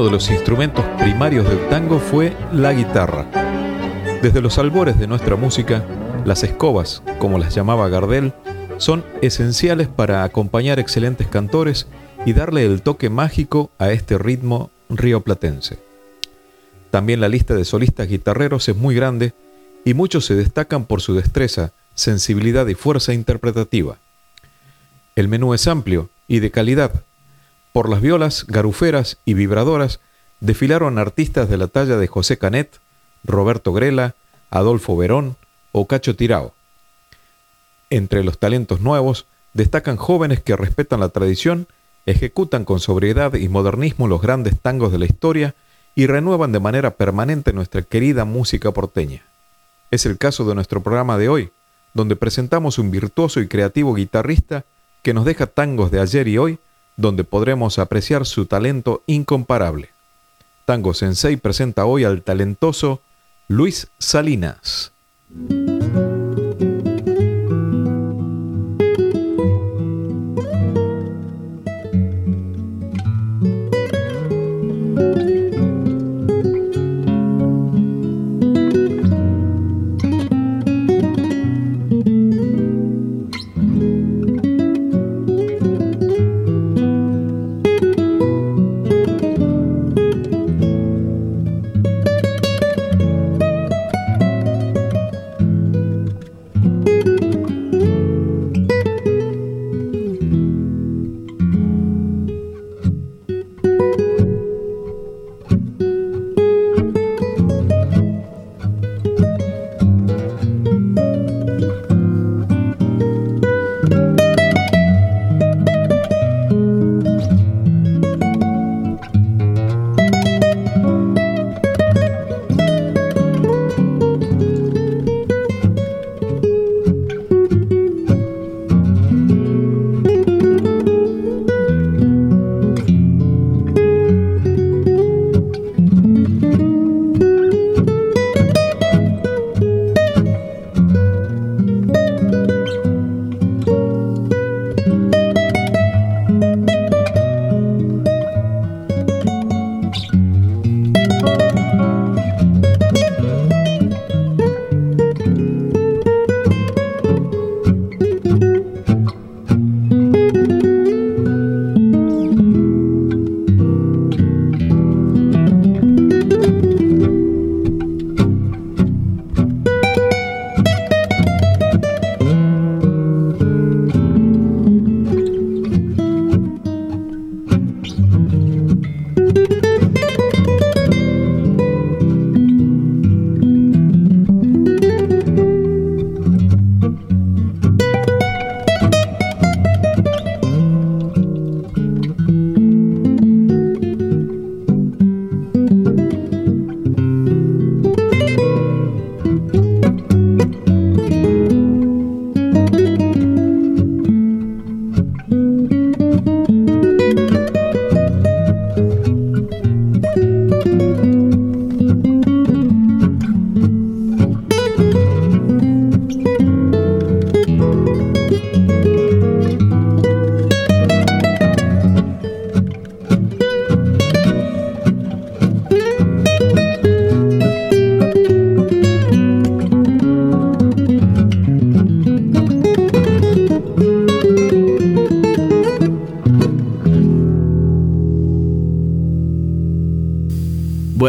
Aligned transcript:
Uno 0.00 0.06
de 0.06 0.12
los 0.14 0.30
instrumentos 0.30 0.82
primarios 0.98 1.46
del 1.46 1.68
tango 1.68 1.98
fue 1.98 2.34
la 2.54 2.72
guitarra. 2.72 3.26
Desde 4.22 4.40
los 4.40 4.56
albores 4.56 4.98
de 4.98 5.06
nuestra 5.06 5.36
música, 5.36 5.84
las 6.24 6.42
escobas, 6.42 7.02
como 7.18 7.38
las 7.38 7.54
llamaba 7.54 7.90
Gardel, 7.90 8.32
son 8.78 9.04
esenciales 9.20 9.88
para 9.88 10.24
acompañar 10.24 10.78
excelentes 10.78 11.26
cantores 11.26 11.86
y 12.24 12.32
darle 12.32 12.64
el 12.64 12.80
toque 12.80 13.10
mágico 13.10 13.72
a 13.78 13.90
este 13.90 14.16
ritmo 14.16 14.70
rioplatense. 14.88 15.78
También 16.90 17.20
la 17.20 17.28
lista 17.28 17.54
de 17.54 17.66
solistas 17.66 18.08
guitarreros 18.08 18.66
es 18.70 18.76
muy 18.76 18.94
grande 18.94 19.34
y 19.84 19.92
muchos 19.92 20.24
se 20.24 20.34
destacan 20.34 20.86
por 20.86 21.02
su 21.02 21.14
destreza, 21.14 21.72
sensibilidad 21.94 22.66
y 22.68 22.74
fuerza 22.74 23.12
interpretativa. 23.12 23.98
El 25.14 25.28
menú 25.28 25.52
es 25.52 25.66
amplio 25.66 26.08
y 26.26 26.38
de 26.38 26.50
calidad, 26.50 27.04
por 27.72 27.88
las 27.88 28.00
violas, 28.00 28.46
garuferas 28.46 29.18
y 29.24 29.34
vibradoras 29.34 30.00
desfilaron 30.40 30.98
artistas 30.98 31.48
de 31.48 31.56
la 31.56 31.68
talla 31.68 31.96
de 31.96 32.06
José 32.06 32.38
Canet, 32.38 32.80
Roberto 33.24 33.72
Grela, 33.72 34.14
Adolfo 34.50 34.96
Verón 34.96 35.36
o 35.72 35.86
Cacho 35.86 36.16
Tirao. 36.16 36.54
Entre 37.90 38.24
los 38.24 38.38
talentos 38.38 38.80
nuevos 38.80 39.26
destacan 39.52 39.96
jóvenes 39.96 40.40
que 40.40 40.56
respetan 40.56 41.00
la 41.00 41.10
tradición, 41.10 41.68
ejecutan 42.06 42.64
con 42.64 42.80
sobriedad 42.80 43.34
y 43.34 43.48
modernismo 43.48 44.08
los 44.08 44.22
grandes 44.22 44.58
tangos 44.58 44.92
de 44.92 44.98
la 44.98 45.06
historia 45.06 45.54
y 45.94 46.06
renuevan 46.06 46.52
de 46.52 46.60
manera 46.60 46.92
permanente 46.92 47.52
nuestra 47.52 47.82
querida 47.82 48.24
música 48.24 48.72
porteña. 48.72 49.22
Es 49.90 50.06
el 50.06 50.18
caso 50.18 50.44
de 50.44 50.54
nuestro 50.54 50.82
programa 50.82 51.18
de 51.18 51.28
hoy, 51.28 51.50
donde 51.94 52.16
presentamos 52.16 52.78
un 52.78 52.90
virtuoso 52.90 53.40
y 53.40 53.48
creativo 53.48 53.94
guitarrista 53.94 54.64
que 55.02 55.14
nos 55.14 55.24
deja 55.24 55.46
tangos 55.46 55.90
de 55.90 56.00
ayer 56.00 56.28
y 56.28 56.38
hoy 56.38 56.58
donde 57.00 57.24
podremos 57.24 57.78
apreciar 57.78 58.26
su 58.26 58.46
talento 58.46 59.02
incomparable. 59.06 59.90
Tango 60.66 60.94
Sensei 60.94 61.36
presenta 61.36 61.86
hoy 61.86 62.04
al 62.04 62.22
talentoso 62.22 63.00
Luis 63.48 63.88
Salinas. 63.98 64.92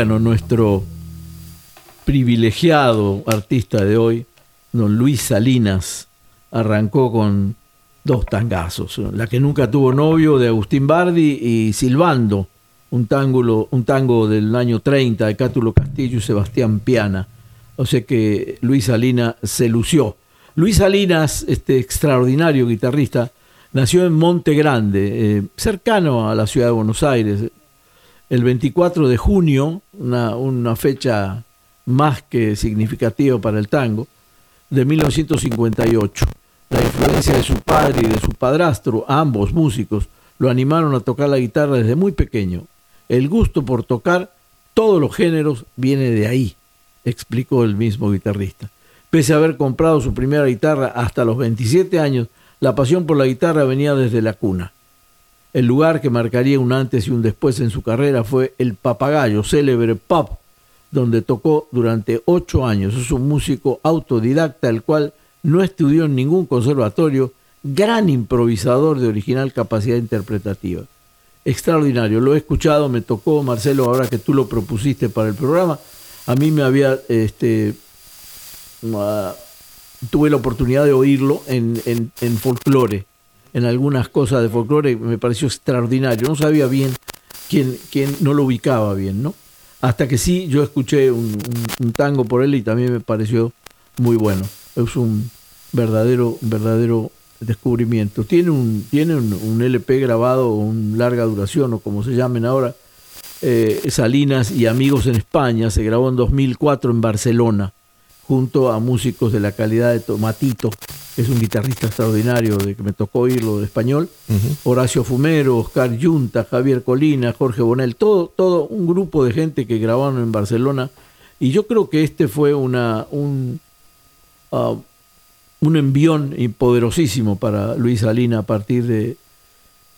Nuestro 0.06 0.83
privilegiado 2.06 3.24
artista 3.27 3.86
de 3.86 3.98
hoy, 3.98 4.25
don 4.71 4.98
Luis 4.98 5.21
Salinas, 5.21 6.07
arrancó 6.50 7.12
con 7.12 7.56
dos 8.03 8.25
tangazos. 8.25 8.98
La 9.13 9.27
que 9.27 9.39
nunca 9.39 9.69
tuvo 9.69 9.94
novio 9.94 10.39
de 10.39 10.48
Agustín 10.48 10.88
Bardi 10.88 11.38
y 11.39 11.74
Silbando, 11.74 12.48
un, 12.89 13.07
un 13.69 13.83
tango 13.86 14.27
del 14.27 14.56
año 14.56 14.80
30 14.80 15.27
de 15.27 15.36
Cátulo 15.36 15.71
Castillo 15.71 16.18
y 16.18 16.21
Sebastián 16.21 16.80
Piana. 16.80 17.27
O 17.75 17.86
sea 17.86 18.01
que 18.01 18.57
Luis 18.62 18.86
Salinas 18.86 19.36
se 19.44 19.69
lució. 19.69 20.18
Luis 20.56 20.77
Salinas, 20.77 21.45
este 21.48 21.77
extraordinario 21.77 22.65
guitarrista, 22.68 23.31
nació 23.71 24.06
en 24.07 24.13
Monte 24.13 24.56
Grande, 24.56 25.38
eh, 25.38 25.44
cercano 25.56 26.27
a 26.27 26.33
la 26.33 26.48
ciudad 26.48 26.68
de 26.68 26.71
Buenos 26.71 27.03
Aires, 27.03 27.51
el 28.31 28.45
24 28.45 29.10
de 29.10 29.18
junio, 29.18 29.81
una, 29.92 30.75
fecha 30.78 31.44
más 31.86 32.22
que 32.22 32.56
significativa 32.56 33.38
para 33.39 33.60
el 33.60 33.68
tango, 33.68 34.07
de 34.69 34.86
1958. 34.86 36.25
La 36.69 36.81
influencia 36.81 37.36
de 37.36 37.44
su 37.44 37.56
padre 37.56 38.07
y 38.07 38.10
de 38.10 38.22
su 38.22 38.30
padrastro, 38.30 39.04
ambos 39.10 39.51
músicos, 39.51 40.07
lo 40.39 40.50
animaron 40.50 40.95
a 40.95 41.01
tocar 41.01 41.28
la 41.28 41.39
guitarra 41.39 41.75
desde 41.75 41.95
muy 41.95 42.13
pequeño. 42.13 42.63
El 43.10 43.28
gusto 43.28 43.66
por 43.66 43.83
tocar 43.83 44.31
todos 44.74 45.01
los 45.01 45.13
géneros 45.13 45.66
viene 45.75 46.12
de 46.12 46.27
ahí, 46.27 46.56
explicó 47.04 47.66
el 47.66 47.75
mismo 47.75 48.12
guitarrista. 48.12 48.69
Pese 49.10 49.34
a 49.34 49.36
haber 49.36 49.57
comprado 49.57 50.00
su 50.00 50.13
primera 50.13 50.45
guitarra 50.45 50.88
hasta 50.88 51.25
los 51.25 51.36
27 51.36 52.00
años, 52.00 52.30
la 52.62 52.75
pasión 52.75 53.06
por 53.06 53.18
la 53.18 53.25
guitarra 53.25 53.66
venía 53.66 53.94
desde 53.94 54.22
la 54.22 54.31
cuna. 54.31 54.72
El 55.53 55.65
lugar 55.65 56.00
que 56.00 56.09
marcaría 56.09 56.59
un 56.59 56.71
antes 56.71 57.07
y 57.07 57.12
un 57.12 57.21
después 57.21 57.59
en 57.59 57.69
su 57.69 57.81
carrera 57.81 58.24
fue 58.24 58.53
el 58.57 58.75
Papagayo, 58.75 59.44
célebre 59.44 59.95
pub, 59.95 60.30
donde 60.92 61.21
tocó 61.21 61.68
durante 61.71 62.21
ocho 62.25 62.65
años. 62.65 62.95
Es 62.95 63.12
un 63.12 63.27
músico 63.27 63.80
autodidacta, 63.83 64.69
el 64.69 64.81
cual 64.81 65.13
no 65.44 65.62
estudió 65.62 66.06
en 66.06 66.15
ningún 66.15 66.45
conservatorio, 66.45 67.33
gran 67.63 68.09
improvisador 68.09 69.00
de 69.00 69.07
original 69.07 69.51
capacidad 69.51 69.98
interpretativa. 69.98 70.83
Extraordinario, 71.44 72.21
lo 72.21 72.33
he 72.33 72.38
escuchado, 72.38 72.88
me 72.88 73.01
tocó, 73.01 73.44
Marcelo, 73.44 73.86
ahora 73.86 74.07
que 74.07 74.19
tú 74.19 74.33
lo 74.33 74.48
propusiste 74.48 75.09
para 75.09 75.30
el 75.30 75.36
programa, 75.36 75.80
a 76.27 76.36
mí 76.36 76.51
me 76.51 76.62
había, 76.62 77.00
este, 77.09 77.74
ah, 78.95 79.33
tuve 80.09 80.30
la 80.30 80.36
oportunidad 80.36 80.86
de 80.86 80.94
oírlo 80.94 81.42
en, 81.48 81.81
en, 81.86 82.12
en 82.21 82.38
folclore, 82.38 83.06
en 83.53 83.65
algunas 83.65 84.09
cosas 84.09 84.42
de 84.42 84.50
folclore, 84.50 84.95
me 84.95 85.18
pareció 85.18 85.48
extraordinario, 85.48 86.27
no 86.27 86.36
sabía 86.36 86.68
bien 86.68 86.94
quién, 87.50 87.77
quién 87.92 88.15
no 88.21 88.33
lo 88.33 88.44
ubicaba 88.44 88.94
bien, 88.94 89.21
¿no? 89.21 89.33
Hasta 89.81 90.07
que 90.07 90.18
sí, 90.18 90.48
yo 90.48 90.63
escuché 90.63 91.12
un, 91.12 91.38
tango 91.95 92.25
por 92.25 92.44
él 92.44 92.53
y 92.56 92.62
también 92.62 92.94
me 92.94 93.00
pareció 93.00 93.51
muy 93.98 94.15
bueno 94.15 94.45
es 94.75 94.95
un 94.95 95.30
verdadero, 95.71 96.38
verdadero 96.42 97.12
descubrimiento. 97.39 98.24
Tiene 98.24 98.51
un, 98.51 98.86
tiene 98.89 99.15
un, 99.15 99.62
LP 99.62 100.00
grabado, 100.00 100.53
un 100.53 100.98
larga 100.98 101.24
duración, 101.24 101.74
o 101.74 101.80
como 101.80 102.03
se 102.03 102.12
llamen 102.12 102.45
ahora, 102.45 102.75
eh, 103.42 103.81
Salinas 103.89 104.51
y 104.51 104.68
Amigos 104.68 105.07
en 105.07 105.15
España, 105.15 105.71
se 105.71 105.83
grabó 105.83 106.09
en 106.09 106.15
2004 106.15 106.92
en 106.92 107.01
Barcelona, 107.01 107.74
junto 108.27 108.71
a 108.71 108.80
músicos 108.80 109.33
de 109.33 109.39
la 109.39 109.51
calidad 109.51 109.92
de 109.92 110.00
Tomatito, 110.00 110.69
es 111.18 111.30
un 111.30 111.40
guitarrista 111.40 111.88
extraordinario, 111.88 112.58
de 112.58 112.75
que 112.75 112.84
me 112.84 112.94
tocó 112.94 113.19
oírlo 113.19 113.60
de 113.60 113.66
español, 113.66 114.10
Horacio 114.63 115.04
Fumero, 115.04 115.58
Oscar 115.58 115.96
Yunta, 115.98 116.48
Javier 116.50 116.84
Colina, 116.84 117.34
Jorge 117.34 117.62
Bonel, 117.62 117.96
todo, 117.96 118.28
todo 118.28 118.66
un 118.68 118.88
grupo 118.88 119.24
de 119.24 119.34
gente 119.34 119.68
que 119.68 119.78
grabaron 119.78 120.19
en 120.19 120.31
Barcelona, 120.31 120.90
y 121.40 121.52
yo 121.52 121.68
creo 121.68 121.90
que 121.90 122.04
este 122.04 122.28
fue 122.28 122.54
una, 122.54 123.08
un, 123.12 123.60
Uh, 124.52 124.81
un 125.62 125.78
envión 125.78 126.36
poderosísimo 126.58 127.38
para 127.38 127.75
Luis 127.75 128.02
Salina 128.02 128.40
a 128.40 128.42
partir 128.42 128.84
de, 128.84 129.16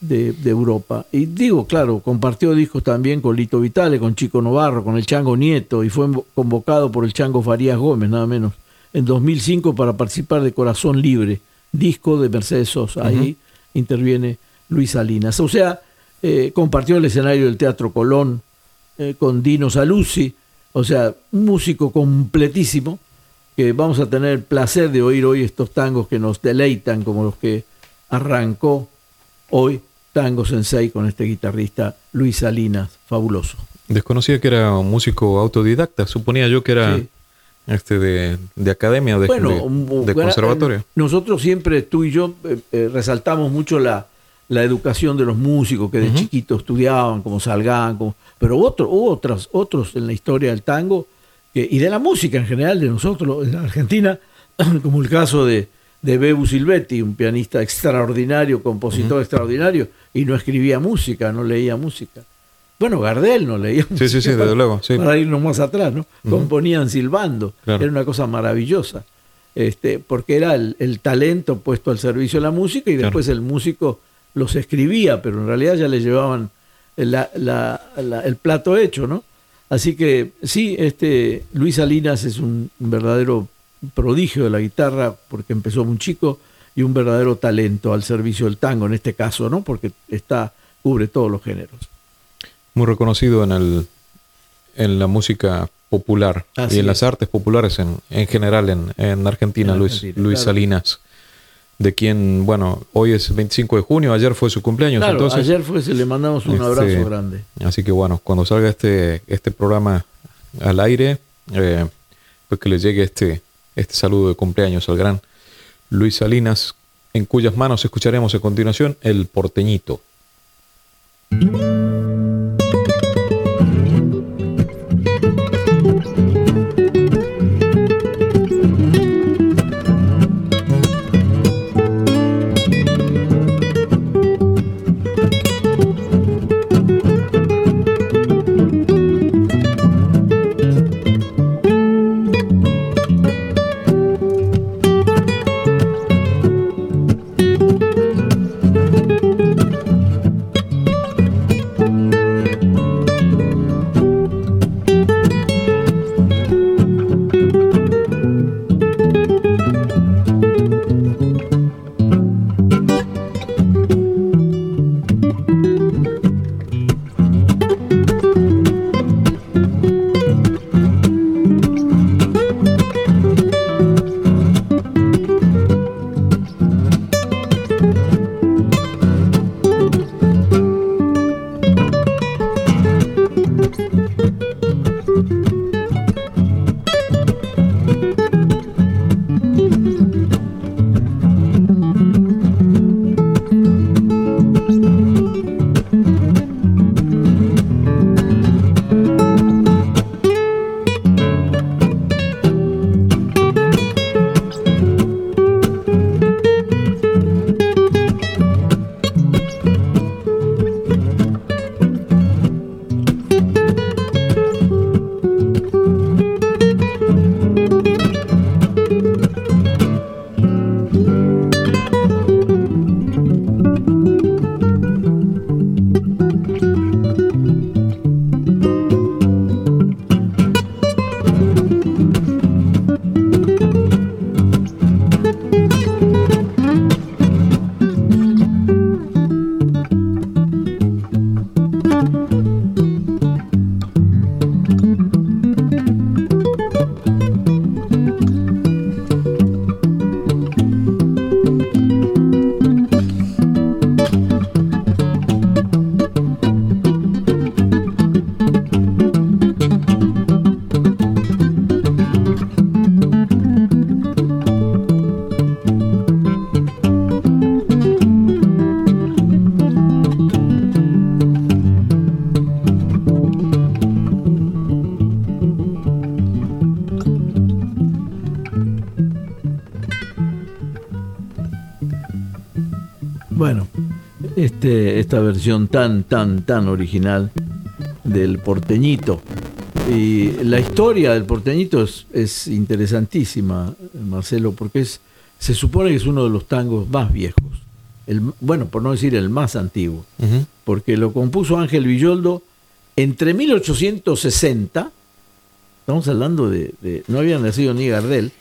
de, 0.02 0.50
Europa. 0.50 1.06
Y 1.12 1.26
digo, 1.26 1.66
claro, 1.66 2.00
compartió 2.00 2.54
discos 2.54 2.84
también 2.84 3.22
con 3.22 3.36
Lito 3.36 3.62
Vitale, 3.62 3.98
con 3.98 4.14
Chico 4.14 4.42
Novarro, 4.42 4.84
con 4.84 4.98
el 4.98 5.06
Chango 5.06 5.38
Nieto, 5.38 5.86
y 5.86 5.90
fue 5.90 6.10
convocado 6.36 6.92
por 6.92 7.06
el 7.06 7.14
Chango 7.14 7.42
Farías 7.42 7.78
Gómez, 7.80 8.10
nada 8.10 8.28
menos, 8.28 8.52
en 8.94 9.06
2005 9.06 9.76
para 9.76 9.98
participar 9.98 10.42
de 10.42 10.54
Corazón 10.54 11.02
Libre, 11.02 11.42
disco 11.72 12.22
de 12.22 12.30
Mercedes 12.30 12.70
Sosa. 12.70 13.06
Ahí 13.06 13.36
interviene 13.74 14.38
Luis 14.70 14.92
Salinas. 14.92 15.40
O 15.40 15.48
sea, 15.48 15.82
eh, 16.22 16.52
compartió 16.54 16.98
el 16.98 17.06
escenario 17.06 17.46
del 17.46 17.58
Teatro 17.58 17.92
Colón 17.92 18.42
eh, 18.98 19.16
con 19.18 19.42
Dino 19.42 19.70
Saluzzi, 19.70 20.36
o 20.72 20.84
sea, 20.84 21.14
un 21.32 21.46
músico 21.46 21.92
completísimo 21.92 23.00
que 23.56 23.74
vamos 23.74 24.00
a 24.00 24.10
tener 24.10 24.32
el 24.32 24.44
placer 24.44 24.92
de 24.92 25.02
oír 25.02 25.26
hoy 25.26 25.44
estos 25.44 25.72
tangos 25.72 26.08
que 26.08 26.20
nos 26.20 26.42
deleitan 26.42 27.04
como 27.04 27.24
los 27.24 27.36
que 27.36 27.66
arrancó 28.10 28.88
hoy 29.50 29.82
Tango 30.12 30.46
Sensei 30.46 30.90
con 30.90 31.08
este 31.08 31.26
guitarrista 31.26 31.96
Luis 32.14 32.38
Salinas, 32.38 32.98
fabuloso. 33.08 33.58
Desconocía 33.88 34.40
que 34.40 34.48
era 34.48 34.78
un 34.78 34.90
músico 34.90 35.40
autodidacta, 35.40 36.08
suponía 36.08 36.48
yo 36.48 36.64
que 36.64 36.72
era 36.72 37.02
este 37.68 38.00
de, 38.00 38.38
academia 38.72 39.18
o 39.18 39.20
de, 39.22 39.28
de, 39.28 40.14
conservatorio. 40.14 40.78
Eh, 40.80 40.84
nosotros 40.96 41.42
siempre, 41.42 41.82
tú 41.82 42.04
y 42.04 42.12
yo, 42.12 42.34
eh, 42.44 42.60
eh, 42.72 42.90
resaltamos 42.92 43.52
mucho 43.52 43.80
la, 43.80 44.08
la, 44.50 44.64
educación 44.64 45.18
de 45.18 45.26
los 45.26 45.38
músicos 45.38 45.90
que 45.90 46.00
de 46.00 46.14
chiquitos 46.14 46.60
estudiaban, 46.60 47.22
como 47.22 47.40
Salgán, 47.40 47.98
como, 47.98 48.16
pero 48.38 48.58
otro, 48.58 48.90
otros, 48.90 49.50
otros 49.54 49.96
en 49.96 50.08
la 50.08 50.14
historia 50.14 50.50
del 50.50 50.64
tango 50.64 51.08
y 51.54 51.78
de 51.78 51.90
la 51.90 52.00
música 52.00 52.40
en 52.40 52.48
general 52.48 52.80
de 52.80 52.88
nosotros 52.88 53.48
en 53.48 53.56
Argentina, 53.56 54.20
como 54.82 55.02
el 55.02 55.10
caso 55.10 55.46
de, 55.46 55.70
de 56.02 56.18
Bebu 56.18 56.46
Silvetti, 56.46 57.02
un 57.02 57.16
pianista 57.16 57.62
extraordinario, 57.62 58.62
compositor 58.62 59.22
extraordinario, 59.22 59.88
y 60.14 60.26
no 60.26 60.36
escribía 60.36 60.80
música, 60.80 61.32
no 61.32 61.44
leía 61.44 61.78
música. 61.78 62.24
Bueno, 62.84 63.00
Gardel 63.00 63.48
no 63.48 63.58
leía. 63.58 63.88
Sí, 63.96 64.10
sí, 64.10 64.22
sí, 64.22 64.32
desde 64.32 64.56
luego. 64.56 64.82
Para 64.98 65.18
irnos 65.18 65.42
más 65.42 65.62
atrás, 65.62 65.94
¿no? 65.94 66.06
Componían 66.30 66.90
silbando. 66.90 67.54
Era 67.66 67.86
una 67.86 68.04
cosa 68.04 68.28
maravillosa. 68.28 69.06
Este, 69.56 70.00
porque 70.00 70.36
era 70.36 70.54
el, 70.56 71.00
talento 71.02 71.60
puesto 71.60 71.92
al 71.92 71.98
servicio 71.98 72.42
de 72.42 72.44
la 72.44 72.52
música 72.52 72.92
y 72.92 72.98
después 72.98 73.30
el 73.30 73.40
músico 73.40 74.02
los 74.34 74.58
escribía, 74.58 75.22
pero 75.22 75.40
en 75.40 75.48
realidad 75.48 75.76
ya 75.76 75.88
le 75.88 76.02
llevaban 76.02 76.50
el 76.98 78.36
plato 78.42 78.76
hecho, 78.76 79.08
¿no? 79.08 79.24
Así 79.70 79.96
que 79.96 80.34
sí, 80.44 80.76
este 80.78 81.46
Luis 81.54 81.76
Salinas 81.76 82.26
es 82.26 82.38
un 82.38 82.70
verdadero 82.80 83.48
prodigio 83.94 84.44
de 84.44 84.50
la 84.50 84.60
guitarra 84.60 85.16
porque 85.30 85.54
empezó 85.54 85.86
muy 85.86 86.00
chico 86.00 86.38
y 86.76 86.82
un 86.82 86.94
verdadero 86.94 87.38
talento 87.38 87.94
al 87.94 88.04
servicio 88.04 88.46
del 88.48 88.58
tango 88.58 88.88
en 88.88 88.94
este 88.94 89.14
caso, 89.14 89.50
¿no? 89.50 89.62
Porque 89.62 89.94
está 90.10 90.52
cubre 90.82 91.08
todos 91.08 91.32
los 91.32 91.42
géneros. 91.42 91.93
Muy 92.74 92.86
reconocido 92.86 93.44
en 93.44 93.52
el 93.52 93.88
en 94.76 94.98
la 95.00 95.08
música 95.08 95.70
popular 95.90 96.46
y 96.72 96.80
en 96.80 96.88
las 96.88 97.04
artes 97.04 97.30
populares 97.30 97.78
en, 97.78 97.98
en 98.10 98.26
general 98.26 98.92
en, 98.98 99.28
Argentina, 99.28 99.76
Luis, 99.76 100.04
Luis 100.16 100.40
Salinas 100.40 101.00
de 101.78 101.94
quien, 101.94 102.46
bueno, 102.46 102.84
hoy 102.94 103.12
es 103.12 103.34
25 103.34 103.76
de 103.76 103.82
junio, 103.82 104.14
ayer 104.14 104.36
fue 104.36 104.50
su 104.50 104.62
cumpleaños. 104.62 105.04
entonces, 105.08 105.40
ayer 105.40 105.62
fue, 105.64 105.82
se 105.82 105.94
le 105.94 106.06
mandamos 106.06 106.46
un 106.46 106.62
abrazo 106.62 106.84
este, 106.84 107.04
grande. 107.04 107.44
Así 107.64 107.84
que 107.84 107.92
bueno, 107.92 108.20
cuando 108.24 108.46
salga 108.46 108.70
este, 108.70 109.22
este 109.28 109.52
programa 109.52 110.06
al 110.62 110.80
aire, 110.80 111.18
eh, 111.52 111.86
pues 112.48 112.62
que 112.62 112.70
le 112.70 112.80
llegue 112.80 113.04
este, 113.04 113.42
este 113.76 113.94
saludo 113.94 114.30
de 114.30 114.36
cumpleaños 114.36 114.88
al 114.90 114.98
gran 114.98 115.22
Luis 115.90 116.18
Salinas, 116.18 116.76
en 117.14 117.26
cuyas 117.26 117.56
manos 117.56 117.84
escucharemos 117.86 118.34
a 118.34 118.40
continuación 118.40 118.98
el 119.02 119.26
porteñito. 119.26 120.02
Versión 285.34 285.68
tan, 285.68 286.04
tan, 286.04 286.44
tan 286.44 286.68
original 286.68 287.32
del 288.04 288.38
porteñito. 288.38 289.22
Y 289.90 290.32
la 290.44 290.60
historia 290.60 291.14
del 291.14 291.26
porteñito 291.26 291.84
es, 292.14 292.48
interesantísima, 292.48 293.74
Marcelo, 294.08 294.54
porque 294.54 294.82
es, 294.82 295.02
se 295.40 295.56
supone 295.56 295.90
que 295.90 295.96
es 295.96 296.06
uno 296.06 296.24
de 296.24 296.30
los 296.30 296.48
tangos 296.48 296.88
más 296.88 297.12
viejos. 297.12 297.44
El, 298.06 298.22
bueno, 298.40 298.68
por 298.68 298.84
no 298.84 298.92
decir 298.92 299.16
el 299.16 299.30
más 299.30 299.56
antiguo, 299.56 300.06
porque 300.66 300.98
lo 300.98 301.14
compuso 301.14 301.58
Ángel 301.58 301.86
Villoldo 301.88 302.44
entre 302.96 303.34
1860, 303.34 304.92
estamos 305.80 306.08
hablando 306.08 306.50
de, 306.50 306.76
de, 306.82 307.04
no 307.08 307.20
había 307.20 307.40
nacido 307.40 307.74
ni 307.74 307.88
Gardel, 307.88 308.32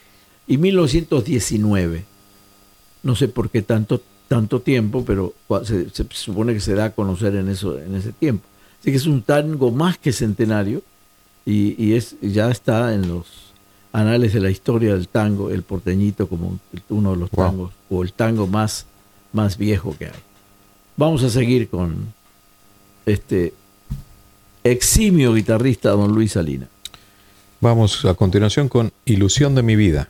y 0.47 0.57
1919. 0.57 2.05
No 3.01 3.15
sé 3.15 3.27
por 3.29 3.49
qué 3.49 3.63
tanto 3.63 4.01
tanto 4.33 4.61
tiempo, 4.61 5.05
pero 5.05 5.35
se, 5.63 5.91
supone 6.09 6.55
que 6.55 6.59
se 6.59 6.73
da 6.73 6.85
a 6.85 6.89
conocer 6.89 7.35
en, 7.35 7.49
eso, 7.49 7.79
en 7.79 7.93
ese 7.93 8.11
tiempo. 8.13 8.43
Así 8.79 8.89
que 8.89 8.97
es 8.97 9.05
un 9.05 9.21
tango 9.21 9.69
más 9.69 9.99
que 9.99 10.11
centenario 10.11 10.81
y, 11.45 11.93
es, 11.93 12.15
ya 12.19 12.49
está 12.49 12.95
en 12.95 13.07
los 13.07 13.27
anales 13.91 14.33
de 14.33 14.39
la 14.39 14.49
historia 14.49 14.95
del 14.95 15.07
tango, 15.07 15.51
el 15.51 15.61
porteñito 15.61 16.27
como 16.27 16.59
uno 16.89 17.11
de 17.11 17.17
los 17.17 17.29
tangos, 17.29 17.73
o 17.91 18.01
el 18.01 18.11
tango 18.11 18.47
más, 18.47 18.87
más 19.33 19.55
viejo 19.55 19.95
que 19.95 20.05
hay. 20.05 20.21
Vamos 20.97 21.21
a 21.21 21.29
seguir 21.29 21.69
con 21.69 22.11
este 23.05 23.53
eximio 24.63 25.35
guitarrista 25.35 25.91
don 25.91 26.11
Luis 26.11 26.31
Salina. 26.31 26.67
Vamos 27.61 28.03
a 28.05 28.15
continuación 28.15 28.67
con 28.67 28.91
Ilusión 29.05 29.53
de 29.53 29.61
mi 29.61 29.75
vida. 29.75 30.09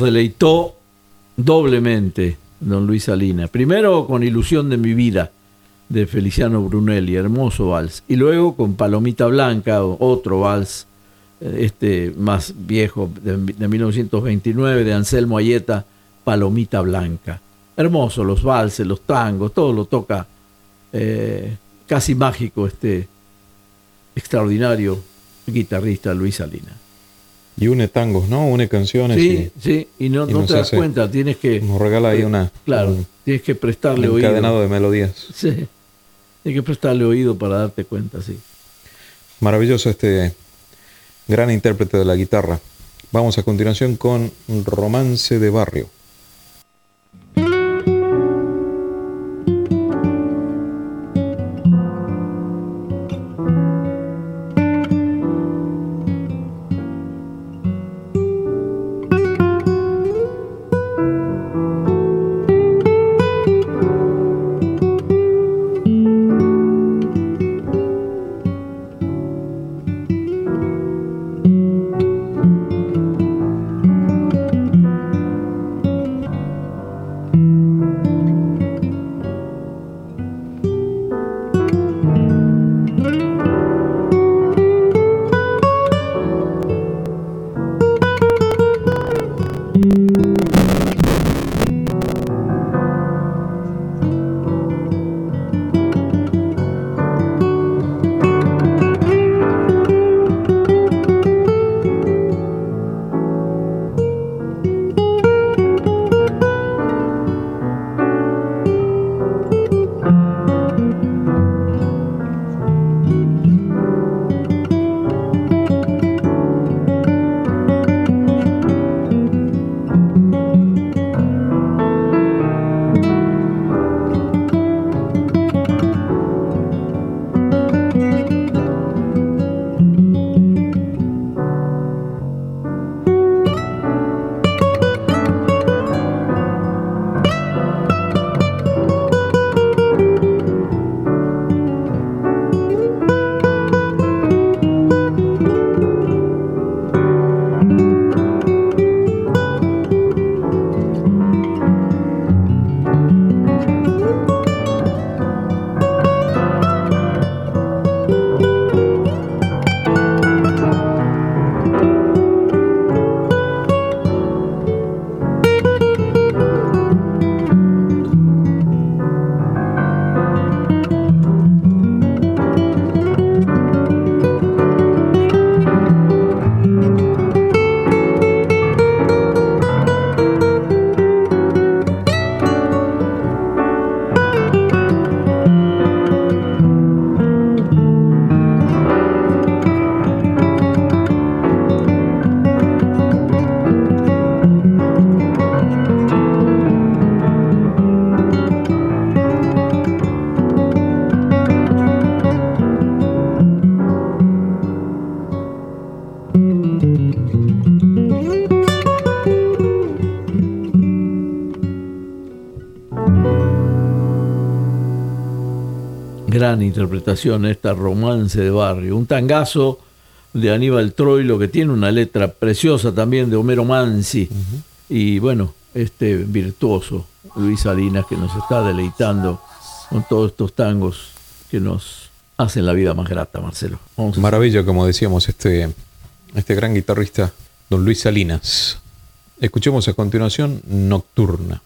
Deleitó 0.00 0.76
doblemente 1.36 2.36
don 2.60 2.86
Luis 2.86 3.04
Salina. 3.04 3.48
Primero 3.48 4.06
con 4.06 4.22
Ilusión 4.22 4.70
de 4.70 4.76
mi 4.76 4.94
vida, 4.94 5.30
de 5.88 6.06
Feliciano 6.06 6.62
Brunelli, 6.62 7.14
hermoso 7.16 7.68
vals. 7.68 8.02
Y 8.08 8.16
luego 8.16 8.56
con 8.56 8.74
Palomita 8.74 9.26
Blanca, 9.26 9.84
otro 9.84 10.40
vals, 10.40 10.86
eh, 11.40 11.58
este 11.60 12.12
más 12.16 12.54
viejo, 12.56 13.10
de, 13.22 13.36
1929, 13.36 14.84
de 14.84 14.92
Anselmo 14.92 15.38
Ayeta, 15.38 15.84
Palomita 16.24 16.80
Blanca. 16.80 17.40
Hermoso, 17.76 18.24
los 18.24 18.42
valses, 18.42 18.86
los 18.86 19.02
tangos, 19.02 19.52
todo 19.52 19.72
lo 19.72 19.84
toca 19.84 20.26
eh, 20.92 21.56
casi 21.86 22.14
mágico 22.14 22.66
este 22.66 23.06
extraordinario 24.14 24.98
guitarrista 25.46 26.14
Luis 26.14 26.36
Salina. 26.36 26.75
Y 27.58 27.68
une 27.68 27.88
tangos, 27.88 28.28
¿no? 28.28 28.46
Une 28.46 28.68
canciones. 28.68 29.18
Sí, 29.18 29.50
sí, 29.58 29.88
y 29.98 30.10
no, 30.10 30.26
te 30.26 30.52
das 30.52 30.70
cuenta, 30.70 31.10
tienes 31.10 31.38
que... 31.38 31.60
Nos 31.60 31.80
regala 31.80 32.10
ahí 32.10 32.22
una... 32.22 32.52
Claro, 32.64 32.96
tienes 33.24 33.42
que 33.42 33.54
prestarle 33.54 34.10
un 34.10 34.18
encadenado 34.18 34.60
de 34.60 34.68
melodías. 34.68 35.12
Sí, 35.34 35.66
tienes 36.42 36.60
que 36.60 36.62
prestarle 36.62 37.04
oído 37.04 37.36
para 37.36 37.58
darte 37.58 37.84
cuenta, 37.84 38.20
sí. 38.22 38.38
Maravilloso 39.40 39.90
este 39.90 40.34
gran 41.28 41.50
intérprete 41.50 41.96
de 41.96 42.04
la 42.04 42.14
guitarra. 42.14 42.60
Vamos 43.10 43.38
a 43.38 43.42
continuación 43.42 43.96
con 43.96 44.30
Romance 44.64 45.38
de 45.38 45.50
Barrio. 45.50 45.88
Gran 216.36 216.62
interpretación, 216.62 217.46
esta 217.46 217.72
romance 217.72 218.38
de 218.38 218.50
barrio. 218.50 218.96
Un 218.96 219.06
tangazo 219.06 219.80
de 220.34 220.52
Aníbal 220.52 220.92
Troilo 220.92 221.38
que 221.38 221.48
tiene 221.48 221.72
una 221.72 221.90
letra 221.90 222.30
preciosa 222.30 222.92
también 222.92 223.30
de 223.30 223.36
Homero 223.36 223.64
Mansi. 223.64 224.28
Y 224.90 225.18
bueno, 225.18 225.54
este 225.72 226.16
virtuoso 226.16 227.06
Luis 227.36 227.60
Salinas 227.60 228.04
que 228.06 228.16
nos 228.16 228.36
está 228.36 228.62
deleitando 228.62 229.40
con 229.88 230.04
todos 230.06 230.32
estos 230.32 230.52
tangos 230.52 231.12
que 231.50 231.58
nos 231.58 232.10
hacen 232.36 232.66
la 232.66 232.74
vida 232.74 232.92
más 232.92 233.08
grata, 233.08 233.40
Marcelo. 233.40 233.78
Maravilla, 234.18 234.62
como 234.64 234.86
decíamos, 234.86 235.28
este, 235.30 235.72
este 236.34 236.54
gran 236.54 236.74
guitarrista, 236.74 237.32
don 237.70 237.82
Luis 237.84 238.00
Salinas. 238.00 238.78
Escuchemos 239.40 239.88
a 239.88 239.94
continuación 239.94 240.60
Nocturna. 240.66 241.62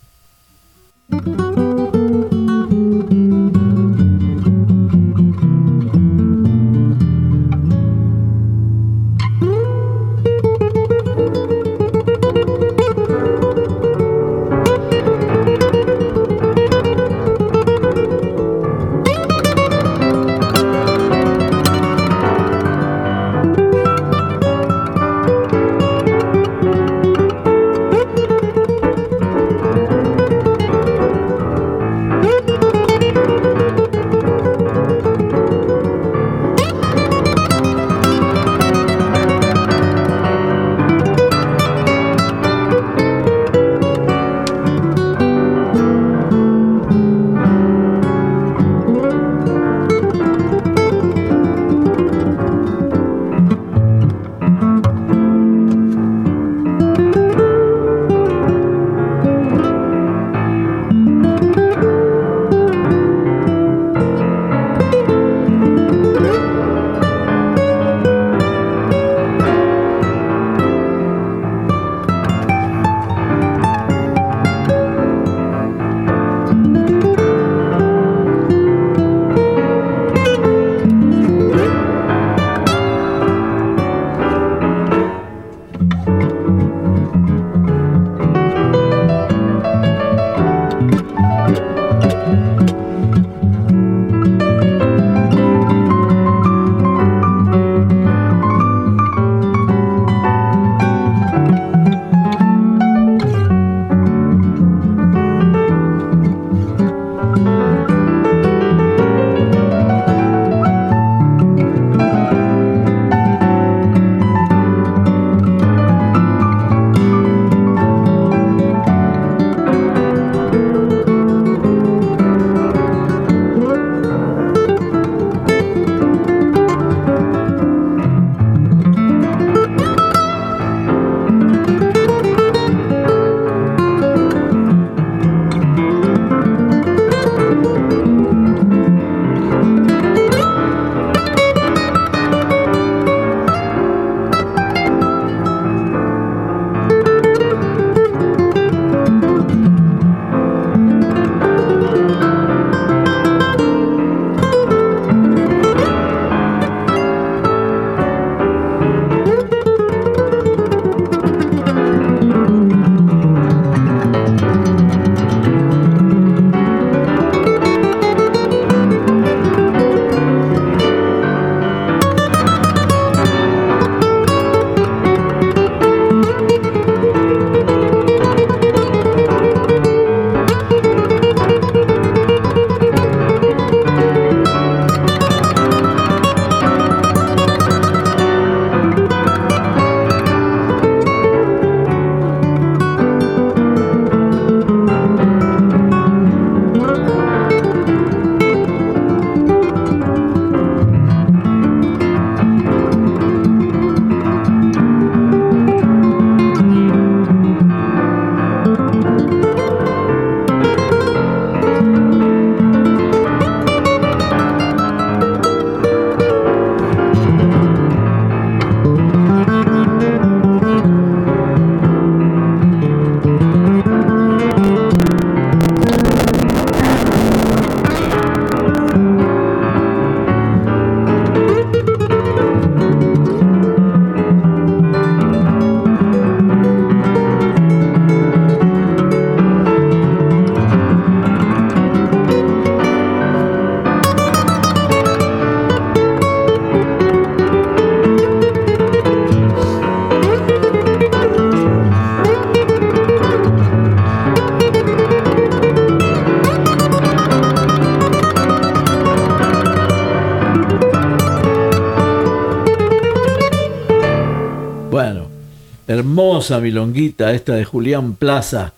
Milonguita, 266.59 267.33
esta 267.33 267.55
de 267.55 267.65
Julián 267.65 268.15
Plaza, 268.15 268.73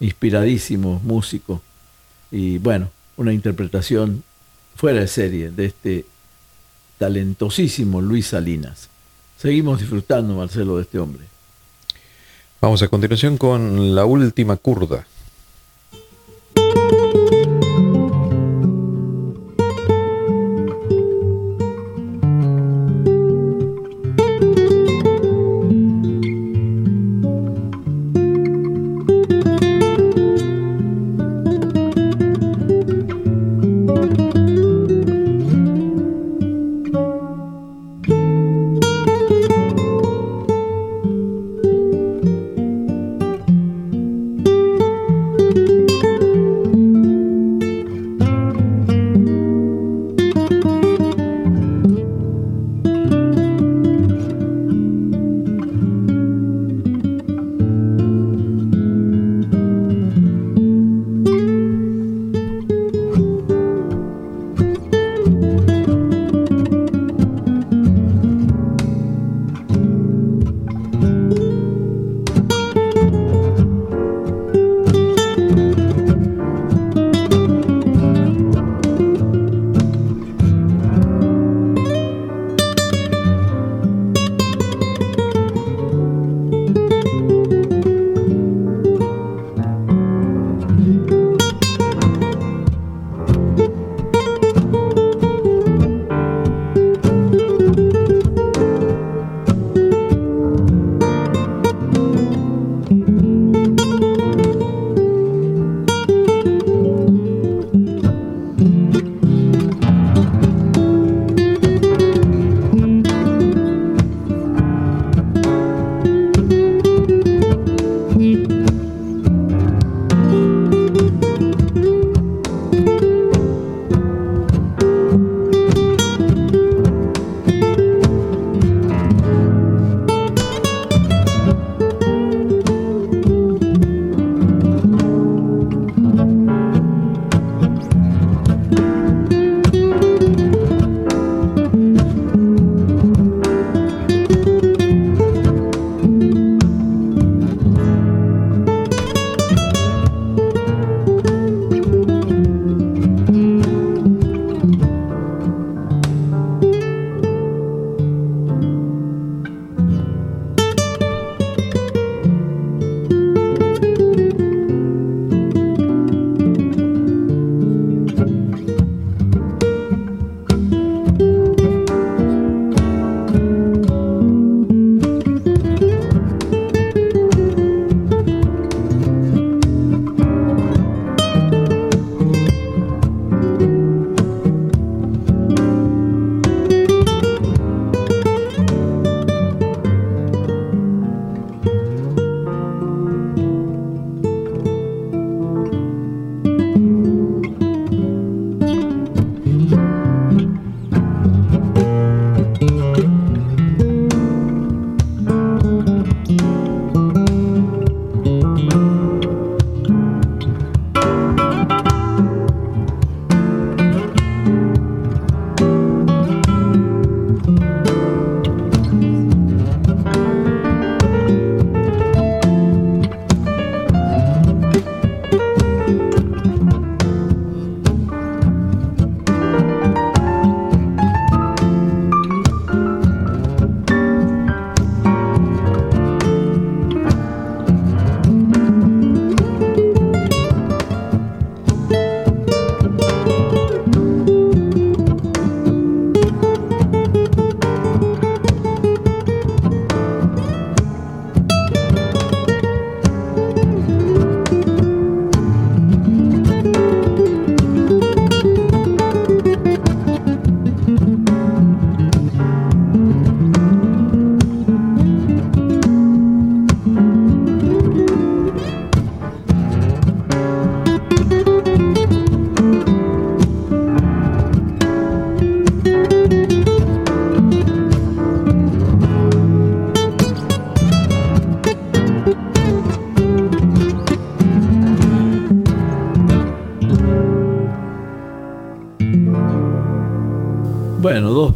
inspiradísimo 0.00 1.00
músico. 1.04 1.60
Y 2.30 2.58
bueno, 2.58 2.90
una 3.16 3.32
interpretación 3.32 4.22
fuera 4.76 5.00
de 5.00 5.08
serie 5.08 5.50
de 5.50 5.66
este 5.66 6.06
talentosísimo 6.98 8.00
Luis 8.00 8.28
Salinas. 8.28 8.88
Seguimos 9.36 9.80
disfrutando, 9.80 10.34
Marcelo, 10.34 10.76
de 10.76 10.82
este 10.82 10.98
hombre. 10.98 11.24
Vamos 12.60 12.82
a 12.82 12.88
continuación 12.88 13.36
con 13.36 13.94
la 13.94 14.04
última 14.04 14.56
curda. 14.56 15.06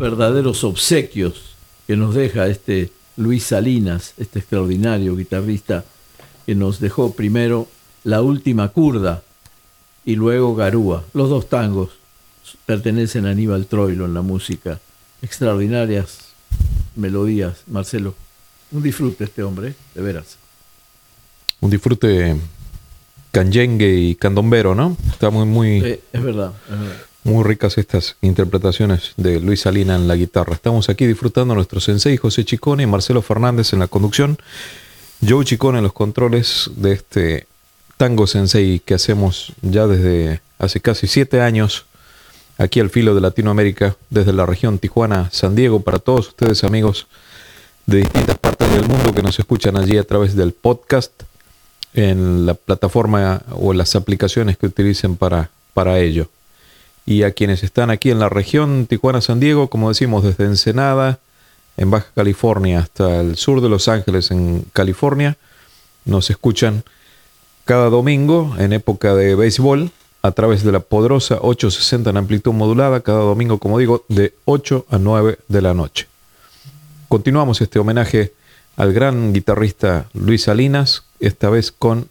Verdaderos 0.02 0.64
obsequios 0.64 1.54
que 1.86 1.96
nos 1.96 2.12
deja 2.16 2.48
este 2.48 2.90
Luis 3.16 3.44
Salinas, 3.44 4.14
este 4.18 4.40
extraordinario 4.40 5.14
guitarrista 5.14 5.84
que 6.44 6.56
nos 6.56 6.80
dejó 6.80 7.14
primero 7.14 7.68
La 8.02 8.20
Última 8.20 8.70
Curda 8.70 9.22
y 10.04 10.16
luego 10.16 10.56
Garúa. 10.56 11.04
Los 11.14 11.30
dos 11.30 11.48
tangos 11.48 11.90
pertenecen 12.66 13.26
a 13.26 13.30
Aníbal 13.30 13.66
Troilo 13.66 14.06
en 14.06 14.14
la 14.14 14.22
música. 14.22 14.80
Extraordinarias 15.22 16.18
melodías, 16.96 17.62
Marcelo. 17.68 18.16
Un 18.72 18.82
disfrute 18.82 19.22
este 19.22 19.44
hombre, 19.44 19.76
de 19.94 20.02
veras. 20.02 20.36
Un 21.60 21.70
disfrute 21.70 22.36
canyengue 23.30 23.94
y 23.94 24.16
candombero, 24.16 24.74
¿no? 24.74 24.96
Está 25.12 25.30
muy, 25.30 25.46
muy... 25.46 25.76
es 26.12 26.22
verdad, 26.22 26.52
es 26.68 26.80
verdad. 26.80 26.96
Muy 27.24 27.44
ricas 27.44 27.78
estas 27.78 28.16
interpretaciones 28.20 29.12
de 29.16 29.38
Luis 29.38 29.60
Salina 29.60 29.94
en 29.94 30.08
la 30.08 30.16
guitarra. 30.16 30.54
Estamos 30.54 30.88
aquí 30.88 31.06
disfrutando 31.06 31.54
nuestro 31.54 31.78
sensei 31.78 32.16
José 32.16 32.44
Chicone 32.44 32.82
y 32.82 32.86
Marcelo 32.86 33.22
Fernández 33.22 33.72
en 33.72 33.78
la 33.78 33.86
conducción. 33.86 34.38
Joe 35.26 35.44
Chicone 35.44 35.78
en 35.78 35.84
los 35.84 35.92
controles 35.92 36.68
de 36.74 36.92
este 36.92 37.46
tango 37.96 38.26
sensei 38.26 38.80
que 38.80 38.94
hacemos 38.94 39.52
ya 39.62 39.86
desde 39.86 40.40
hace 40.58 40.80
casi 40.80 41.06
siete 41.06 41.40
años 41.40 41.86
aquí 42.58 42.80
al 42.80 42.90
filo 42.90 43.14
de 43.14 43.20
Latinoamérica, 43.20 43.96
desde 44.10 44.32
la 44.32 44.44
región 44.44 44.80
Tijuana, 44.80 45.30
San 45.30 45.54
Diego, 45.54 45.80
para 45.80 46.00
todos 46.00 46.28
ustedes 46.28 46.64
amigos 46.64 47.06
de 47.86 47.98
distintas 47.98 48.36
partes 48.38 48.68
del 48.72 48.88
mundo 48.88 49.14
que 49.14 49.22
nos 49.22 49.38
escuchan 49.38 49.76
allí 49.76 49.96
a 49.96 50.04
través 50.04 50.34
del 50.34 50.52
podcast, 50.52 51.12
en 51.94 52.46
la 52.46 52.54
plataforma 52.54 53.42
o 53.52 53.72
las 53.72 53.94
aplicaciones 53.94 54.56
que 54.56 54.66
utilicen 54.66 55.14
para, 55.16 55.50
para 55.72 56.00
ello. 56.00 56.28
Y 57.04 57.24
a 57.24 57.32
quienes 57.32 57.62
están 57.62 57.90
aquí 57.90 58.10
en 58.10 58.18
la 58.18 58.28
región 58.28 58.86
Tijuana-San 58.86 59.40
Diego, 59.40 59.68
como 59.68 59.88
decimos, 59.88 60.22
desde 60.22 60.44
Ensenada, 60.44 61.18
en 61.76 61.90
Baja 61.90 62.08
California, 62.14 62.80
hasta 62.80 63.20
el 63.20 63.36
sur 63.36 63.60
de 63.60 63.68
Los 63.68 63.88
Ángeles, 63.88 64.30
en 64.30 64.64
California, 64.72 65.36
nos 66.04 66.30
escuchan 66.30 66.84
cada 67.64 67.88
domingo 67.90 68.54
en 68.58 68.72
época 68.72 69.14
de 69.14 69.34
béisbol 69.34 69.90
a 70.22 70.32
través 70.32 70.62
de 70.62 70.72
la 70.72 70.80
poderosa 70.80 71.38
860 71.40 72.10
en 72.10 72.16
amplitud 72.16 72.52
modulada 72.52 73.00
cada 73.00 73.20
domingo, 73.20 73.58
como 73.58 73.78
digo, 73.78 74.04
de 74.08 74.34
8 74.44 74.86
a 74.88 74.98
9 74.98 75.38
de 75.48 75.62
la 75.62 75.74
noche. 75.74 76.06
Continuamos 77.08 77.60
este 77.60 77.78
homenaje 77.78 78.32
al 78.76 78.92
gran 78.92 79.32
guitarrista 79.32 80.06
Luis 80.14 80.44
Salinas, 80.44 81.04
esta 81.20 81.50
vez 81.50 81.72
con 81.72 82.08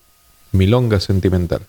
Milonga 0.52 1.00
Sentimental. 1.00 1.62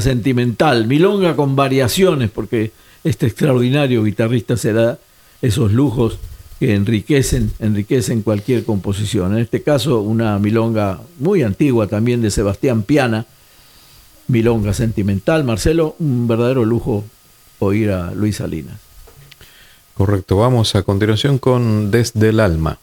Sentimental, 0.00 0.86
milonga 0.86 1.36
con 1.36 1.56
variaciones, 1.56 2.30
porque 2.30 2.72
este 3.04 3.26
extraordinario 3.26 4.04
guitarrista 4.04 4.56
se 4.56 4.72
da 4.72 4.98
esos 5.42 5.72
lujos 5.72 6.18
que 6.58 6.74
enriquecen, 6.74 7.52
enriquecen 7.58 8.22
cualquier 8.22 8.64
composición. 8.64 9.34
En 9.34 9.38
este 9.42 9.62
caso, 9.62 10.00
una 10.00 10.38
milonga 10.38 11.00
muy 11.18 11.42
antigua 11.42 11.86
también 11.86 12.22
de 12.22 12.30
Sebastián 12.30 12.82
Piana, 12.82 13.26
Milonga 14.28 14.72
Sentimental. 14.72 15.44
Marcelo, 15.44 15.96
un 15.98 16.26
verdadero 16.26 16.64
lujo 16.64 17.04
oír 17.58 17.90
a 17.90 18.12
Luis 18.12 18.36
Salinas. 18.36 18.78
Correcto, 19.94 20.36
vamos 20.36 20.74
a 20.74 20.82
continuación 20.82 21.38
con 21.38 21.90
Desde 21.90 22.30
el 22.30 22.40
Alma. 22.40 22.78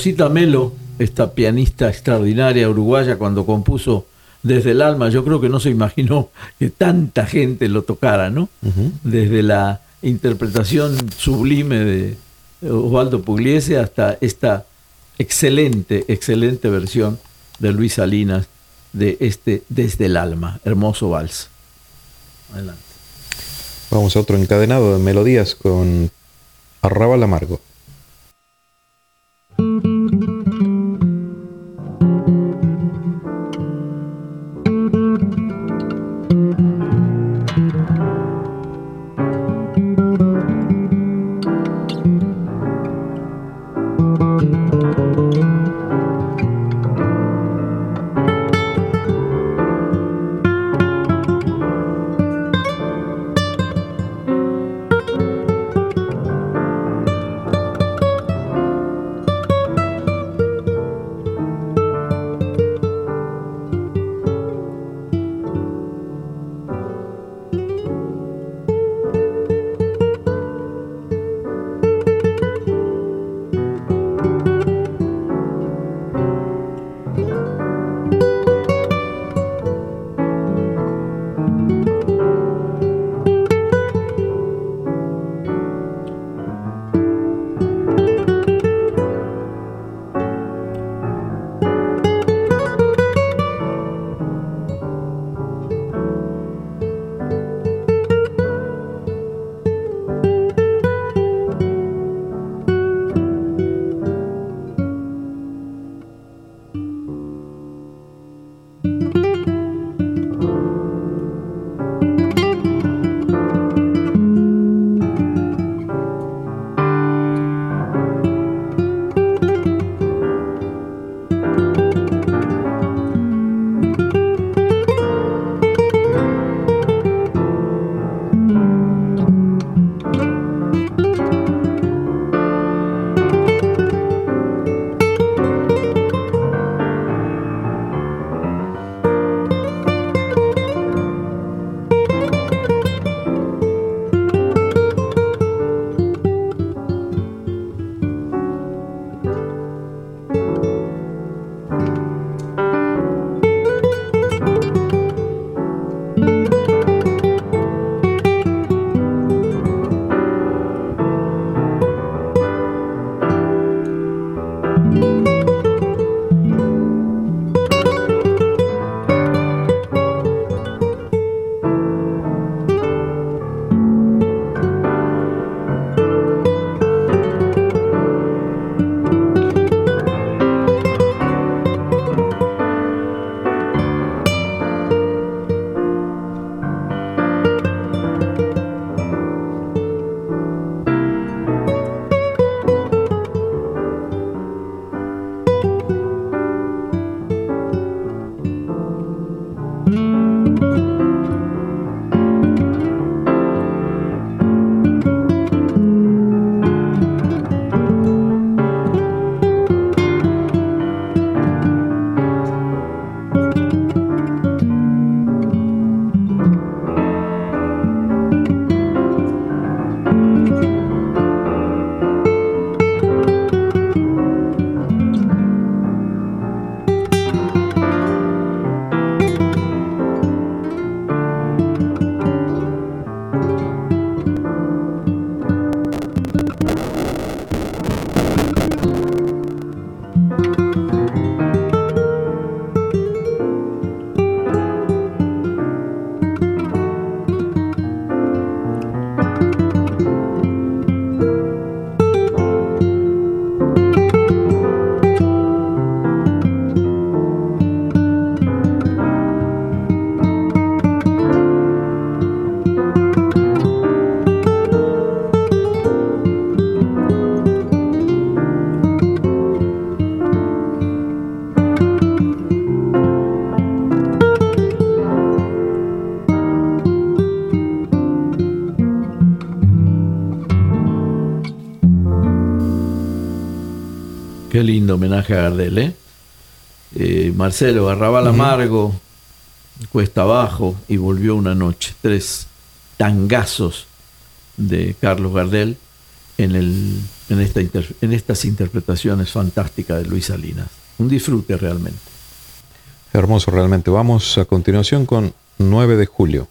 Rosita 0.00 0.30
Melo, 0.30 0.72
esta 0.98 1.34
pianista 1.34 1.90
extraordinaria 1.90 2.70
uruguaya, 2.70 3.18
cuando 3.18 3.44
compuso 3.44 4.06
Desde 4.42 4.70
el 4.70 4.80
alma, 4.80 5.10
yo 5.10 5.22
creo 5.26 5.42
que 5.42 5.50
no 5.50 5.60
se 5.60 5.68
imaginó 5.68 6.30
que 6.58 6.70
tanta 6.70 7.26
gente 7.26 7.68
lo 7.68 7.82
tocara, 7.82 8.30
¿no? 8.30 8.48
Desde 9.02 9.42
la 9.42 9.82
interpretación 10.00 10.96
sublime 11.18 11.80
de 11.80 12.16
Osvaldo 12.62 13.20
Pugliese 13.20 13.76
hasta 13.76 14.16
esta 14.22 14.64
excelente, 15.18 16.06
excelente 16.08 16.70
versión 16.70 17.18
de 17.58 17.72
Luis 17.72 17.92
Salinas 17.96 18.46
de 18.94 19.18
este 19.20 19.64
Desde 19.68 20.06
el 20.06 20.16
alma, 20.16 20.60
hermoso 20.64 21.10
vals. 21.10 21.50
Adelante. 22.54 22.80
Vamos 23.90 24.16
a 24.16 24.20
otro 24.20 24.38
encadenado 24.38 24.96
de 24.96 25.04
melodías 25.04 25.54
con 25.54 26.10
Arrabal 26.80 27.22
Amargo. 27.22 27.60
Qué 284.60 284.64
lindo 284.64 284.96
homenaje 284.96 285.32
a 285.32 285.40
Gardel, 285.40 285.78
¿eh? 285.78 285.94
eh 286.94 287.32
Marcelo, 287.34 287.88
Amargo, 287.88 288.94
Cuesta 289.90 290.20
Abajo 290.20 290.76
y 290.86 290.98
Volvió 290.98 291.34
una 291.34 291.54
noche. 291.54 291.94
Tres 292.02 292.46
tangazos 292.98 293.86
de 294.58 294.94
Carlos 295.00 295.32
Gardel 295.32 295.78
en, 296.36 296.54
el, 296.56 297.00
en, 297.30 297.40
esta 297.40 297.60
en 297.62 298.12
estas 298.12 298.44
interpretaciones 298.44 299.30
fantásticas 299.30 300.02
de 300.02 300.10
Luis 300.10 300.26
Salinas. 300.26 300.68
Un 300.98 301.08
disfrute 301.08 301.56
realmente. 301.56 301.98
Hermoso 303.14 303.50
realmente. 303.50 303.90
Vamos 303.90 304.36
a 304.36 304.44
continuación 304.44 305.06
con 305.06 305.32
9 305.56 305.96
de 305.96 306.04
julio. 306.04 306.48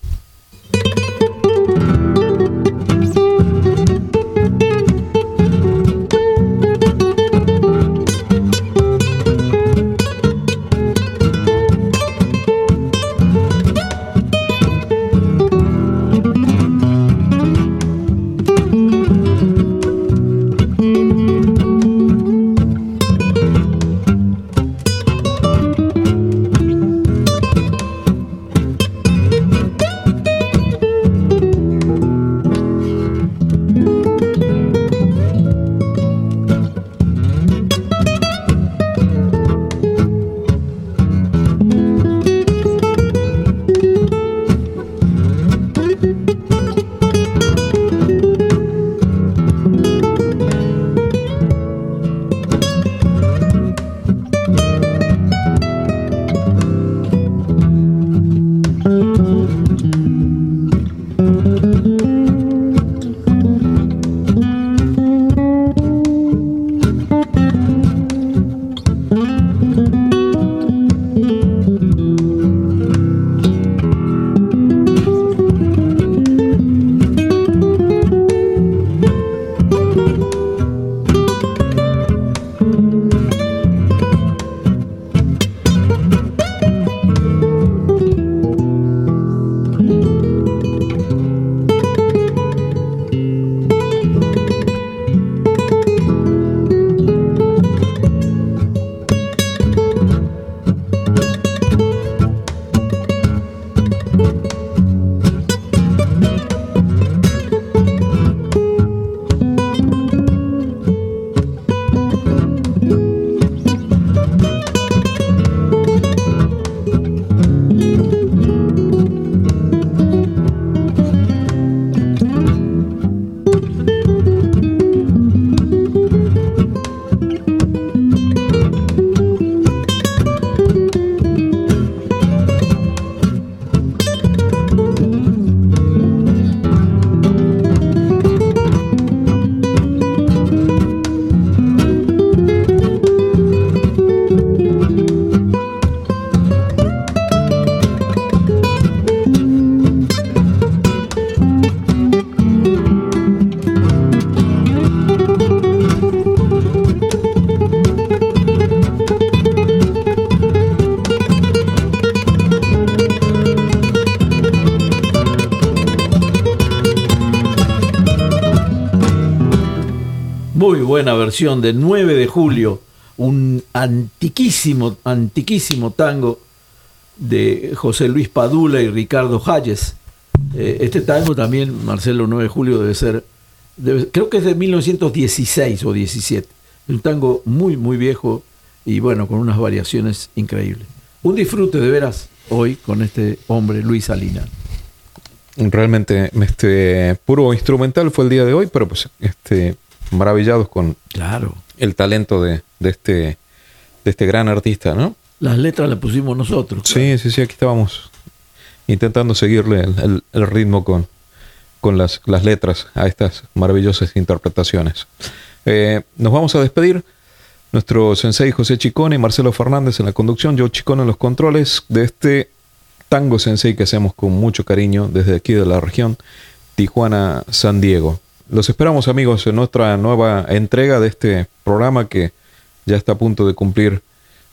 Buena 170.99 171.13
versión 171.13 171.61
de 171.61 171.71
9 171.71 172.13
de 172.13 172.27
julio, 172.27 172.81
un 173.15 173.63
antiquísimo, 173.71 174.97
antiquísimo 175.05 175.91
tango 175.91 176.41
de 177.15 177.71
José 177.73 178.09
Luis 178.09 178.27
Padula 178.27 178.81
y 178.81 178.89
Ricardo 178.89 179.41
Hayes. 179.45 179.95
Eh, 180.53 180.79
este 180.81 180.99
tango 180.99 181.33
también, 181.35 181.85
Marcelo 181.85 182.27
9 182.27 182.43
de 182.43 182.49
julio, 182.49 182.79
debe 182.79 182.93
ser, 182.95 183.23
creo 184.11 184.29
que 184.29 184.39
es 184.39 184.43
de 184.43 184.55
1916 184.55 185.85
o 185.85 185.93
17. 185.93 186.49
Un 186.89 186.99
tango 186.99 187.43
muy, 187.45 187.77
muy 187.77 187.95
viejo 187.95 188.43
y 188.83 188.99
bueno, 188.99 189.25
con 189.25 189.39
unas 189.39 189.57
variaciones 189.57 190.29
increíbles. 190.35 190.85
Un 191.23 191.35
disfrute 191.35 191.79
de 191.79 191.89
veras 191.89 192.27
hoy 192.49 192.75
con 192.75 193.01
este 193.01 193.39
hombre, 193.47 193.81
Luis 193.83 194.03
Salina. 194.03 194.45
Realmente, 195.55 196.29
este 196.41 197.15
puro 197.23 197.53
instrumental 197.53 198.11
fue 198.11 198.25
el 198.25 198.29
día 198.29 198.43
de 198.43 198.53
hoy, 198.53 198.67
pero 198.67 198.85
pues 198.85 199.07
este 199.21 199.77
maravillados 200.11 200.69
con 200.69 200.95
claro. 201.09 201.55
el 201.77 201.95
talento 201.95 202.41
de, 202.41 202.61
este, 202.79 203.37
de 204.03 204.11
este 204.11 204.25
gran 204.25 204.47
artista, 204.47 204.93
¿no? 204.93 205.15
Las 205.39 205.57
letras 205.57 205.89
las 205.89 205.99
pusimos 205.99 206.35
nosotros. 206.35 206.83
Sí, 206.85 207.17
sí, 207.17 207.31
sí, 207.31 207.41
aquí 207.41 207.53
estábamos 207.53 208.11
intentando 208.87 209.35
seguirle 209.35 209.87
el, 210.33 210.47
ritmo 210.47 210.83
con, 210.83 211.07
con 211.79 211.97
las, 211.97 212.21
las, 212.25 212.43
letras 212.43 212.87
a 212.93 213.07
estas 213.07 213.43
maravillosas 213.53 214.15
interpretaciones. 214.15 215.07
Eh, 215.65 216.01
nos 216.17 216.33
vamos 216.33 216.55
a 216.55 216.61
despedir. 216.61 217.03
Nuestro 217.71 218.15
sensei 218.15 218.49
José 218.49 218.79
Chicone 218.79 219.15
y 219.15 219.19
Marcelo 219.19 219.51
Fernández 219.51 219.99
en 219.99 220.07
la 220.07 220.11
conducción, 220.11 220.57
yo 220.57 220.69
Chicone 220.69 221.03
en 221.03 221.07
los 221.07 221.17
controles 221.17 221.83
de 221.87 222.03
este 222.03 222.49
tango 223.09 223.37
sensei 223.37 223.75
que 223.75 223.83
hacemos 223.83 224.15
con 224.15 224.31
mucho 224.31 224.65
cariño 224.65 225.07
desde 225.07 225.35
aquí 225.35 225.53
de 225.53 225.67
la 225.67 225.79
región 225.79 226.17
Tijuana, 226.73 227.43
San 227.49 227.79
Diego. 227.79 228.19
Los 228.51 228.67
esperamos 228.67 229.07
amigos 229.07 229.45
en 229.45 229.55
nuestra 229.55 229.95
nueva 229.97 230.43
entrega 230.49 230.99
de 230.99 231.07
este 231.07 231.45
programa 231.63 232.09
que 232.09 232.31
ya 232.87 232.95
está 232.95 233.11
a 233.11 233.17
punto 233.17 233.45
de 233.45 233.53
cumplir 233.53 234.01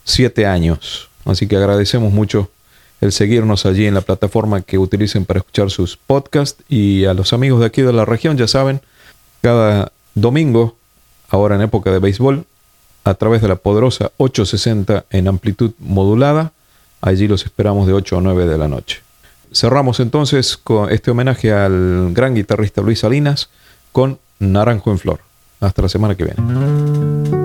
siete 0.03 0.45
años. 0.45 1.09
Así 1.25 1.47
que 1.47 1.57
agradecemos 1.57 2.13
mucho 2.13 2.51
el 3.01 3.11
seguirnos 3.11 3.65
allí 3.65 3.87
en 3.87 3.95
la 3.95 4.01
plataforma 4.01 4.61
que 4.61 4.77
utilicen 4.77 5.25
para 5.25 5.39
escuchar 5.39 5.71
sus 5.71 5.97
podcasts 5.97 6.63
y 6.69 7.05
a 7.05 7.15
los 7.15 7.33
amigos 7.33 7.59
de 7.59 7.65
aquí 7.65 7.81
de 7.81 7.91
la 7.91 8.05
región, 8.05 8.37
ya 8.37 8.47
saben, 8.47 8.81
cada 9.41 9.91
domingo, 10.13 10.75
ahora 11.29 11.55
en 11.55 11.61
época 11.61 11.91
de 11.91 11.97
béisbol, 11.97 12.45
a 13.03 13.15
través 13.15 13.41
de 13.41 13.47
la 13.47 13.55
poderosa 13.55 14.11
860 14.17 15.05
en 15.09 15.27
amplitud 15.27 15.71
modulada, 15.79 16.51
allí 17.01 17.27
los 17.27 17.45
esperamos 17.45 17.87
de 17.87 17.93
8 17.93 18.19
a 18.19 18.21
9 18.21 18.45
de 18.45 18.57
la 18.59 18.67
noche. 18.67 19.01
Cerramos 19.51 19.99
entonces 19.99 20.55
con 20.55 20.91
este 20.91 21.09
homenaje 21.09 21.51
al 21.51 22.13
gran 22.13 22.35
guitarrista 22.35 22.83
Luis 22.83 22.99
Salinas 22.99 23.49
con 23.97 24.19
Naranjo 24.37 24.91
en 24.91 24.99
Flor. 24.99 25.21
Hasta 25.59 25.81
la 25.81 25.89
semana 25.89 26.13
que 26.13 26.23
viene. 26.23 27.36